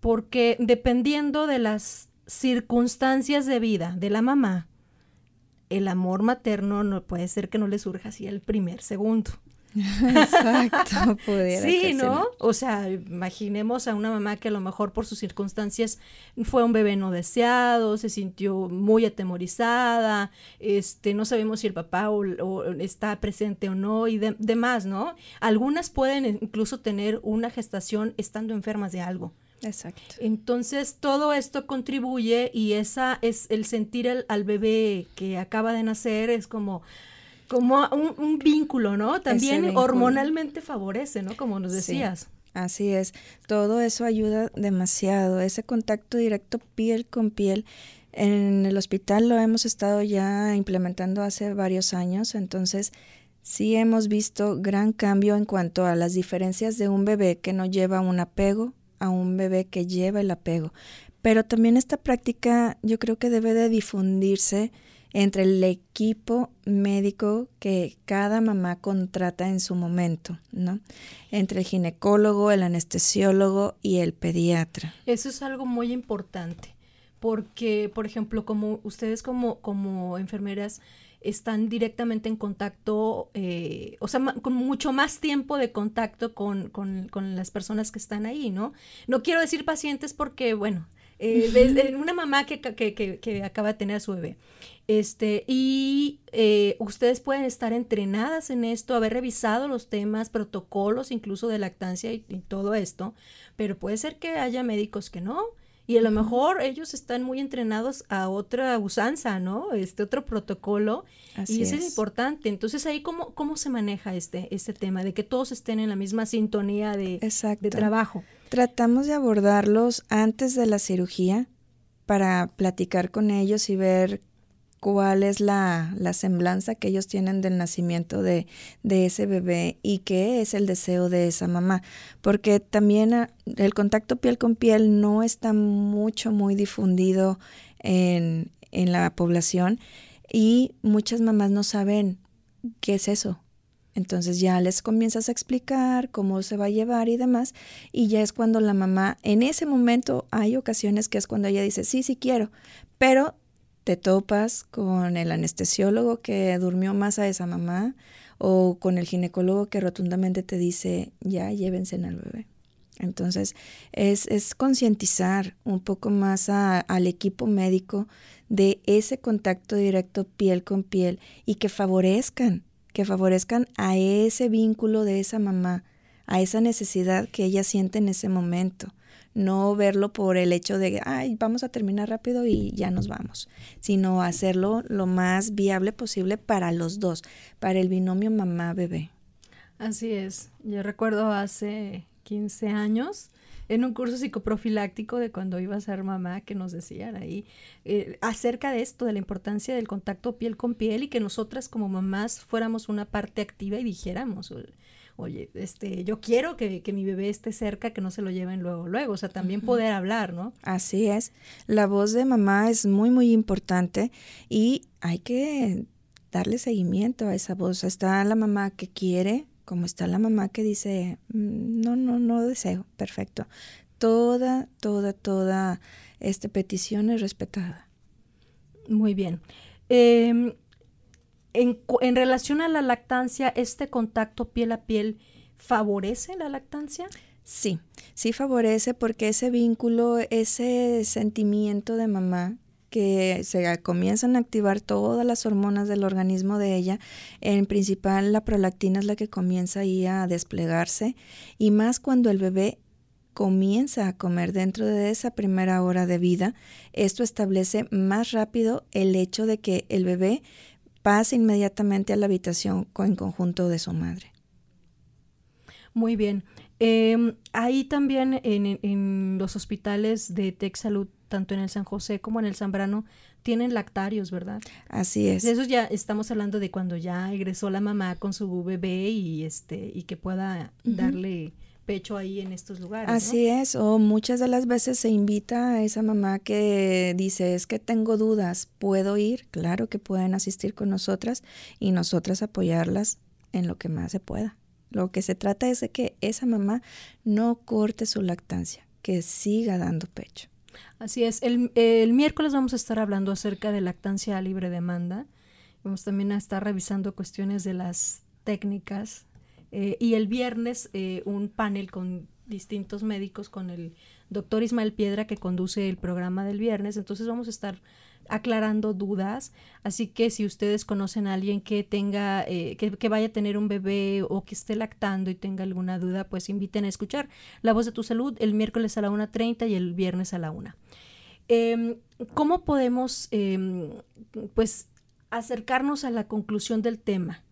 Porque 0.00 0.56
dependiendo 0.60 1.46
de 1.46 1.58
las 1.58 2.08
circunstancias 2.26 3.46
de 3.46 3.58
vida 3.58 3.94
de 3.96 4.10
la 4.10 4.22
mamá, 4.22 4.68
el 5.70 5.88
amor 5.88 6.22
materno 6.22 6.84
no 6.84 7.02
puede 7.02 7.28
ser 7.28 7.48
que 7.48 7.58
no 7.58 7.68
le 7.68 7.78
surja 7.78 8.10
así 8.10 8.26
el 8.26 8.40
primer 8.40 8.80
segundo. 8.82 9.32
Exacto, 9.76 11.16
pudiera 11.26 11.60
Sí, 11.62 11.94
¿no? 11.94 12.26
O 12.38 12.52
sea, 12.52 12.88
imaginemos 12.88 13.86
a 13.86 13.94
una 13.94 14.10
mamá 14.10 14.36
que 14.36 14.48
a 14.48 14.50
lo 14.50 14.60
mejor 14.60 14.92
por 14.92 15.06
sus 15.06 15.18
circunstancias 15.18 15.98
fue 16.44 16.64
un 16.64 16.72
bebé 16.72 16.96
no 16.96 17.10
deseado, 17.10 17.96
se 17.98 18.08
sintió 18.08 18.68
muy 18.68 19.04
atemorizada, 19.04 20.30
este, 20.58 21.14
no 21.14 21.24
sabemos 21.24 21.60
si 21.60 21.66
el 21.66 21.74
papá 21.74 22.10
o, 22.10 22.64
está 22.74 23.20
presente 23.20 23.68
o 23.68 23.74
no 23.74 24.08
y 24.08 24.18
demás, 24.18 24.86
¿no? 24.86 25.14
Algunas 25.40 25.90
pueden 25.90 26.24
incluso 26.26 26.80
tener 26.80 27.20
una 27.22 27.50
gestación 27.50 28.14
estando 28.16 28.54
enfermas 28.54 28.92
de 28.92 29.02
algo. 29.02 29.32
Exacto. 29.62 30.14
Entonces, 30.20 30.96
todo 31.00 31.32
esto 31.32 31.66
contribuye 31.66 32.50
y 32.54 32.74
esa 32.74 33.18
es 33.22 33.46
el 33.50 33.64
sentir 33.64 34.24
al 34.28 34.44
bebé 34.44 35.06
que 35.14 35.38
acaba 35.38 35.72
de 35.72 35.82
nacer, 35.82 36.30
es 36.30 36.46
como 36.46 36.82
como 37.48 37.88
un, 37.88 38.38
vínculo, 38.38 38.96
¿no? 38.96 39.20
También 39.20 39.76
hormonalmente 39.76 40.60
favorece, 40.60 41.22
¿no? 41.22 41.36
Como 41.36 41.58
nos 41.58 41.72
decías. 41.72 42.28
así 42.54 42.88
es, 42.88 43.14
todo 43.46 43.80
eso 43.80 44.04
ayuda 44.04 44.50
demasiado, 44.54 45.40
ese 45.40 45.62
contacto 45.62 46.18
directo 46.18 46.58
piel 46.74 47.06
con 47.06 47.30
piel. 47.30 47.64
En 48.12 48.66
el 48.66 48.76
hospital 48.76 49.28
lo 49.28 49.38
hemos 49.38 49.64
estado 49.64 50.02
ya 50.02 50.54
implementando 50.56 51.22
hace 51.22 51.54
varios 51.54 51.94
años, 51.94 52.34
entonces 52.34 52.92
sí 53.42 53.76
hemos 53.76 54.08
visto 54.08 54.58
gran 54.60 54.92
cambio 54.92 55.34
en 55.36 55.46
cuanto 55.46 55.86
a 55.86 55.96
las 55.96 56.12
diferencias 56.12 56.76
de 56.76 56.88
un 56.88 57.04
bebé 57.04 57.38
que 57.38 57.52
no 57.52 57.64
lleva 57.64 58.00
un 58.00 58.20
apego 58.20 58.74
a 58.98 59.08
un 59.08 59.36
bebé 59.36 59.66
que 59.66 59.86
lleva 59.86 60.20
el 60.20 60.30
apego. 60.30 60.72
Pero 61.22 61.44
también 61.44 61.76
esta 61.76 61.96
práctica 61.96 62.78
yo 62.82 62.98
creo 62.98 63.16
que 63.16 63.30
debe 63.30 63.54
de 63.54 63.68
difundirse 63.68 64.72
entre 65.12 65.42
el 65.42 65.64
equipo 65.64 66.50
médico 66.64 67.48
que 67.58 67.96
cada 68.04 68.40
mamá 68.40 68.76
contrata 68.76 69.48
en 69.48 69.60
su 69.60 69.74
momento, 69.74 70.38
¿no? 70.52 70.80
Entre 71.30 71.60
el 71.60 71.66
ginecólogo, 71.66 72.50
el 72.50 72.62
anestesiólogo 72.62 73.76
y 73.82 73.98
el 73.98 74.12
pediatra. 74.12 74.94
Eso 75.06 75.30
es 75.30 75.42
algo 75.42 75.66
muy 75.66 75.92
importante, 75.92 76.74
porque, 77.20 77.90
por 77.94 78.06
ejemplo, 78.06 78.44
como 78.44 78.80
ustedes 78.82 79.22
como, 79.22 79.60
como 79.60 80.18
enfermeras 80.18 80.80
están 81.20 81.68
directamente 81.68 82.28
en 82.28 82.36
contacto, 82.36 83.30
eh, 83.34 83.96
o 84.00 84.08
sea, 84.08 84.20
con 84.40 84.52
mucho 84.52 84.92
más 84.92 85.18
tiempo 85.18 85.56
de 85.56 85.72
contacto 85.72 86.34
con, 86.34 86.68
con, 86.68 87.08
con 87.08 87.34
las 87.34 87.50
personas 87.50 87.90
que 87.90 87.98
están 87.98 88.24
ahí, 88.24 88.50
¿no? 88.50 88.72
No 89.06 89.22
quiero 89.22 89.40
decir 89.40 89.64
pacientes 89.64 90.14
porque, 90.14 90.54
bueno, 90.54 90.86
eh, 91.18 91.94
una 91.98 92.12
mamá 92.12 92.46
que, 92.46 92.60
que, 92.60 92.94
que, 92.94 93.42
acaba 93.42 93.68
de 93.68 93.74
tener 93.74 93.96
a 93.96 94.00
su 94.00 94.12
bebé. 94.12 94.36
Este, 94.86 95.44
y 95.46 96.20
eh, 96.32 96.76
ustedes 96.78 97.20
pueden 97.20 97.44
estar 97.44 97.72
entrenadas 97.72 98.50
en 98.50 98.64
esto, 98.64 98.94
haber 98.94 99.12
revisado 99.12 99.68
los 99.68 99.88
temas, 99.88 100.30
protocolos 100.30 101.10
incluso 101.10 101.48
de 101.48 101.58
lactancia 101.58 102.12
y, 102.12 102.20
todo 102.48 102.74
esto, 102.74 103.14
pero 103.56 103.76
puede 103.76 103.96
ser 103.96 104.16
que 104.18 104.30
haya 104.30 104.62
médicos 104.62 105.10
que 105.10 105.20
no. 105.20 105.42
Y 105.88 105.96
a 105.96 106.02
lo 106.02 106.10
mejor 106.10 106.60
ellos 106.60 106.92
están 106.92 107.22
muy 107.22 107.40
entrenados 107.40 108.04
a 108.10 108.28
otra 108.28 108.78
usanza, 108.78 109.40
¿no? 109.40 109.72
Este 109.72 110.02
otro 110.02 110.26
protocolo. 110.26 111.06
y 111.48 111.62
eso 111.62 111.76
es. 111.76 111.88
importante. 111.88 112.50
Entonces, 112.50 112.84
ahí 112.84 113.00
cómo, 113.00 113.32
cómo 113.32 113.56
se 113.56 113.70
maneja 113.70 114.14
este, 114.14 114.54
este 114.54 114.74
tema 114.74 115.02
de 115.02 115.14
que 115.14 115.22
todos 115.22 115.50
estén 115.50 115.80
en 115.80 115.88
la 115.88 115.96
misma 115.96 116.26
sintonía 116.26 116.92
de, 116.92 117.18
de 117.18 117.70
trabajo. 117.70 118.22
Tratamos 118.50 119.06
de 119.06 119.14
abordarlos 119.14 120.04
antes 120.10 120.54
de 120.54 120.66
la 120.66 120.78
cirugía 120.78 121.48
para 122.04 122.50
platicar 122.54 123.10
con 123.10 123.30
ellos 123.30 123.70
y 123.70 123.76
ver 123.76 124.20
cuál 124.80 125.22
es 125.22 125.40
la, 125.40 125.92
la, 125.96 126.12
semblanza 126.12 126.74
que 126.74 126.88
ellos 126.88 127.06
tienen 127.06 127.40
del 127.40 127.58
nacimiento 127.58 128.22
de, 128.22 128.46
de, 128.82 129.06
ese 129.06 129.26
bebé 129.26 129.78
y 129.82 129.98
qué 129.98 130.40
es 130.40 130.54
el 130.54 130.66
deseo 130.66 131.08
de 131.08 131.28
esa 131.28 131.48
mamá. 131.48 131.82
Porque 132.20 132.60
también 132.60 133.14
ah, 133.14 133.30
el 133.56 133.74
contacto 133.74 134.16
piel 134.16 134.38
con 134.38 134.56
piel 134.56 135.00
no 135.00 135.22
está 135.22 135.52
mucho, 135.52 136.30
muy 136.30 136.54
difundido 136.54 137.38
en, 137.80 138.50
en 138.70 138.92
la 138.92 139.14
población 139.14 139.78
y 140.32 140.72
muchas 140.82 141.20
mamás 141.20 141.50
no 141.50 141.62
saben 141.62 142.18
qué 142.80 142.94
es 142.94 143.08
eso. 143.08 143.40
Entonces 143.94 144.38
ya 144.38 144.60
les 144.60 144.80
comienzas 144.80 145.28
a 145.28 145.32
explicar 145.32 146.10
cómo 146.10 146.42
se 146.42 146.56
va 146.56 146.66
a 146.66 146.70
llevar 146.70 147.08
y 147.08 147.16
demás, 147.16 147.52
y 147.90 148.06
ya 148.06 148.22
es 148.22 148.32
cuando 148.32 148.60
la 148.60 148.72
mamá, 148.72 149.18
en 149.24 149.42
ese 149.42 149.66
momento 149.66 150.26
hay 150.30 150.56
ocasiones 150.56 151.08
que 151.08 151.18
es 151.18 151.26
cuando 151.26 151.48
ella 151.48 151.62
dice, 151.62 151.82
sí, 151.82 152.04
sí 152.04 152.14
quiero, 152.14 152.52
pero 152.98 153.34
te 153.88 153.96
topas 153.96 154.64
con 154.64 155.16
el 155.16 155.32
anestesiólogo 155.32 156.20
que 156.20 156.58
durmió 156.58 156.92
más 156.92 157.18
a 157.18 157.26
esa 157.26 157.46
mamá 157.46 157.94
o 158.36 158.76
con 158.78 158.98
el 158.98 159.06
ginecólogo 159.06 159.70
que 159.70 159.80
rotundamente 159.80 160.42
te 160.42 160.58
dice, 160.58 161.10
ya 161.20 161.50
llévense 161.52 161.96
al 161.96 162.16
bebé. 162.16 162.46
Entonces, 162.98 163.56
es, 163.92 164.26
es 164.26 164.54
concientizar 164.54 165.56
un 165.64 165.80
poco 165.80 166.10
más 166.10 166.50
al 166.50 167.06
equipo 167.06 167.46
médico 167.46 168.08
de 168.50 168.78
ese 168.84 169.16
contacto 169.20 169.74
directo 169.74 170.24
piel 170.24 170.64
con 170.64 170.82
piel 170.82 171.18
y 171.46 171.54
que 171.54 171.70
favorezcan, 171.70 172.64
que 172.92 173.06
favorezcan 173.06 173.68
a 173.78 173.96
ese 173.96 174.50
vínculo 174.50 175.04
de 175.04 175.20
esa 175.20 175.38
mamá, 175.38 175.82
a 176.26 176.42
esa 176.42 176.60
necesidad 176.60 177.26
que 177.26 177.44
ella 177.44 177.64
siente 177.64 177.96
en 177.96 178.10
ese 178.10 178.28
momento 178.28 178.92
no 179.38 179.74
verlo 179.76 180.12
por 180.12 180.36
el 180.36 180.52
hecho 180.52 180.78
de, 180.78 181.00
ay, 181.04 181.36
vamos 181.38 181.62
a 181.62 181.68
terminar 181.68 182.10
rápido 182.10 182.44
y 182.44 182.72
ya 182.72 182.90
nos 182.90 183.08
vamos, 183.08 183.48
sino 183.80 184.20
hacerlo 184.22 184.82
lo 184.88 185.06
más 185.06 185.54
viable 185.54 185.92
posible 185.92 186.36
para 186.36 186.72
los 186.72 186.98
dos, 186.98 187.22
para 187.60 187.78
el 187.78 187.88
binomio 187.88 188.30
mamá-bebé. 188.30 189.10
Así 189.78 190.12
es. 190.12 190.50
Yo 190.64 190.82
recuerdo 190.82 191.30
hace 191.32 192.04
15 192.24 192.68
años 192.68 193.30
en 193.68 193.84
un 193.84 193.94
curso 193.94 194.16
psicoprofiláctico 194.16 195.18
de 195.18 195.30
cuando 195.30 195.60
iba 195.60 195.76
a 195.76 195.80
ser 195.80 196.02
mamá 196.02 196.40
que 196.40 196.54
nos 196.54 196.72
decían 196.72 197.14
ahí 197.14 197.44
eh, 197.84 198.18
acerca 198.20 198.72
de 198.72 198.82
esto, 198.82 199.04
de 199.04 199.12
la 199.12 199.18
importancia 199.18 199.74
del 199.76 199.86
contacto 199.86 200.36
piel 200.36 200.56
con 200.56 200.74
piel 200.74 201.04
y 201.04 201.08
que 201.08 201.20
nosotras 201.20 201.68
como 201.68 201.88
mamás 201.88 202.40
fuéramos 202.40 202.88
una 202.88 203.04
parte 203.04 203.40
activa 203.40 203.78
y 203.78 203.84
dijéramos, 203.84 204.52
oye, 205.18 205.50
este, 205.54 206.04
yo 206.04 206.20
quiero 206.20 206.56
que, 206.56 206.80
mi 206.92 207.04
bebé 207.04 207.28
esté 207.28 207.52
cerca, 207.52 207.90
que 207.90 208.00
no 208.00 208.12
se 208.12 208.22
lo 208.22 208.30
lleven 208.30 208.62
luego, 208.62 208.86
luego, 208.86 209.14
o 209.14 209.16
sea, 209.16 209.28
también 209.28 209.60
poder 209.60 209.92
hablar, 209.92 210.32
¿no? 210.32 210.52
Así 210.62 211.08
es. 211.08 211.32
La 211.66 211.88
voz 211.88 212.12
de 212.12 212.24
mamá 212.24 212.70
es 212.70 212.86
muy, 212.86 213.10
muy 213.10 213.32
importante 213.32 214.12
y 214.48 214.82
hay 215.00 215.18
que 215.18 215.86
darle 216.30 216.58
seguimiento 216.58 217.26
a 217.26 217.34
esa 217.34 217.56
voz. 217.56 217.82
Está 217.82 218.22
la 218.22 218.36
mamá 218.36 218.70
que 218.70 218.86
quiere, 218.86 219.46
como 219.64 219.86
está 219.86 220.06
la 220.06 220.20
mamá 220.20 220.50
que 220.50 220.62
dice, 220.62 221.18
mm, 221.34 221.80
no, 221.80 221.96
no, 221.96 222.20
no 222.20 222.46
deseo, 222.46 222.86
perfecto. 222.96 223.48
Toda, 223.98 224.68
toda, 224.78 225.14
toda 225.14 225.80
esta 226.20 226.48
petición 226.48 227.10
es 227.10 227.20
respetada. 227.20 227.88
Muy 228.88 229.14
bien. 229.14 229.40
Eh, 229.88 230.54
en, 231.58 232.16
relación 232.16 232.60
a 232.60 232.68
la 232.68 232.82
lactancia, 232.82 233.48
¿este 233.48 233.88
contacto 233.88 234.50
piel 234.50 234.72
a 234.72 234.82
piel 234.82 235.18
favorece 235.56 236.36
la 236.36 236.48
lactancia? 236.48 237.08
Sí, 237.42 237.80
sí 238.14 238.32
favorece 238.32 238.94
porque 238.94 239.28
ese 239.28 239.50
vínculo, 239.50 240.18
ese 240.30 241.04
sentimiento 241.04 241.96
de 241.96 242.06
mamá 242.06 242.56
que 242.90 243.42
se 243.44 243.82
comienzan 243.82 244.36
a 244.36 244.38
activar 244.38 244.80
todas 244.80 245.26
las 245.26 245.44
hormonas 245.46 245.88
del 245.88 246.04
organismo 246.04 246.58
de 246.58 246.76
ella, 246.76 247.00
en 247.40 247.66
principal 247.66 248.32
la 248.32 248.44
prolactina 248.44 249.00
es 249.00 249.04
la 249.04 249.16
que 249.16 249.28
comienza 249.28 249.80
ahí 249.80 250.06
a 250.06 250.26
desplegarse 250.26 251.16
y 251.58 251.70
más 251.70 252.00
cuando 252.00 252.30
el 252.30 252.38
bebé 252.38 252.78
comienza 253.34 254.08
a 254.08 254.16
comer 254.16 254.52
dentro 254.52 254.86
de 254.86 255.10
esa 255.10 255.32
primera 255.32 255.82
hora 255.82 256.06
de 256.06 256.18
vida, 256.18 256.54
esto 256.92 257.22
establece 257.22 257.86
más 257.90 258.32
rápido 258.32 258.84
el 258.90 259.14
hecho 259.14 259.46
de 259.46 259.58
que 259.58 259.84
el 259.88 260.04
bebé 260.04 260.42
pasa 261.08 261.36
inmediatamente 261.36 262.12
a 262.12 262.16
la 262.16 262.26
habitación 262.26 262.86
en 262.98 263.16
conjunto 263.16 263.70
de 263.70 263.78
su 263.78 263.94
madre. 263.94 264.30
Muy 265.94 266.16
bien. 266.16 266.44
Em, 266.80 267.34
ahí 267.54 267.84
también 267.84 268.42
en, 268.42 269.38
los 269.38 269.56
hospitales 269.56 270.34
de 270.34 270.54
Salud, 270.74 271.08
tanto 271.28 271.54
en 271.54 271.60
el 271.60 271.70
San 271.70 271.84
José 271.84 272.20
como 272.20 272.40
en 272.40 272.44
el 272.44 272.54
Zambrano, 272.54 273.06
tienen 273.42 273.72
lactarios, 273.72 274.30
¿verdad? 274.30 274.60
Así 274.90 275.28
es. 275.28 275.44
De 275.44 275.52
eso 275.52 275.64
ya 275.64 275.86
estamos 275.86 276.30
hablando 276.30 276.60
de 276.60 276.70
cuando 276.70 276.94
ya 276.98 277.32
egresó 277.32 277.70
la 277.70 277.80
mamá 277.80 278.16
con 278.16 278.34
su 278.34 278.62
bebé 278.62 279.08
y 279.08 279.44
este 279.44 279.90
y 279.94 280.02
que 280.02 280.18
pueda 280.18 280.74
darle 280.84 281.54
pecho 281.88 282.18
ahí 282.18 282.42
en 282.42 282.52
estos 282.52 282.80
lugares. 282.80 283.08
Así 283.08 283.46
es, 283.46 283.74
o 283.74 283.98
muchas 283.98 284.40
de 284.40 284.46
las 284.46 284.66
veces 284.66 284.98
se 284.98 285.08
invita 285.08 285.70
a 285.70 285.82
esa 285.82 286.02
mamá 286.02 286.38
que 286.38 287.14
dice, 287.16 287.54
es 287.54 287.66
que 287.66 287.78
tengo 287.78 288.18
dudas, 288.18 288.68
¿puedo 288.78 289.16
ir? 289.16 289.46
Claro 289.50 289.88
que 289.88 289.98
pueden 289.98 290.34
asistir 290.34 290.74
con 290.74 290.90
nosotras 290.90 291.42
y 291.78 291.92
nosotras 291.92 292.42
apoyarlas 292.42 293.16
en 293.52 293.66
lo 293.66 293.78
que 293.78 293.88
más 293.88 294.12
se 294.12 294.20
pueda. 294.20 294.58
Lo 294.90 295.10
que 295.10 295.22
se 295.22 295.34
trata 295.34 295.70
es 295.70 295.80
de 295.80 295.90
que 295.90 296.14
esa 296.20 296.44
mamá 296.44 296.82
no 297.24 297.58
corte 297.64 298.04
su 298.04 298.20
lactancia, 298.20 298.86
que 299.00 299.22
siga 299.22 299.78
dando 299.78 300.08
pecho. 300.08 300.50
Así 300.98 301.24
es, 301.24 301.42
el, 301.42 301.72
el 301.74 302.12
miércoles 302.12 302.52
vamos 302.52 302.74
a 302.74 302.76
estar 302.76 302.98
hablando 302.98 303.32
acerca 303.32 303.72
de 303.72 303.80
lactancia 303.80 304.36
a 304.36 304.42
libre 304.42 304.68
demanda. 304.68 305.24
Vamos 305.82 306.04
también 306.04 306.32
a 306.32 306.36
estar 306.36 306.62
revisando 306.62 307.14
cuestiones 307.14 307.64
de 307.64 307.72
las 307.72 308.24
técnicas 308.44 309.24
eh, 309.72 309.96
y 310.00 310.14
el 310.14 310.26
viernes 310.26 310.90
eh, 310.92 311.22
un 311.24 311.48
panel 311.48 311.90
con 311.90 312.28
distintos 312.46 313.02
médicos, 313.02 313.48
con 313.48 313.70
el 313.70 313.94
doctor 314.30 314.62
Ismael 314.62 314.92
Piedra 314.92 315.26
que 315.26 315.36
conduce 315.36 315.88
el 315.88 315.96
programa 315.96 316.44
del 316.44 316.58
viernes. 316.58 316.96
Entonces 316.96 317.26
vamos 317.26 317.46
a 317.46 317.50
estar 317.50 317.80
aclarando 318.28 318.94
dudas. 318.94 319.52
Así 319.82 320.08
que 320.08 320.30
si 320.30 320.44
ustedes 320.44 320.84
conocen 320.84 321.26
a 321.26 321.34
alguien 321.34 321.60
que 321.60 321.82
tenga, 321.82 322.44
eh, 322.46 322.76
que, 322.76 323.08
vaya 323.08 323.26
a 323.26 323.32
tener 323.32 323.56
un 323.56 323.68
bebé 323.68 324.22
o 324.28 324.44
que 324.44 324.54
esté 324.54 324.76
lactando 324.76 325.30
y 325.30 325.34
tenga 325.34 325.64
alguna 325.64 325.98
duda, 325.98 326.28
pues 326.28 326.48
inviten 326.48 326.84
a 326.84 326.88
escuchar 326.88 327.28
La 327.62 327.72
Voz 327.72 327.86
de 327.86 327.92
tu 327.92 328.02
Salud 328.02 328.36
el 328.38 328.54
miércoles 328.54 328.96
a 328.98 329.02
la 329.02 329.10
1.30 329.10 329.68
y 329.68 329.74
el 329.74 329.94
viernes 329.94 330.34
a 330.34 330.38
la 330.38 330.50
1. 330.50 330.74
Em, 331.48 331.96
¿Cómo 332.34 332.64
podemos, 332.64 333.28
em, 333.30 333.90
pues, 334.54 334.88
acercarnos 335.30 336.04
a 336.04 336.10
la 336.10 336.28
conclusión 336.28 336.82
del 336.82 336.98
tema? 336.98 337.42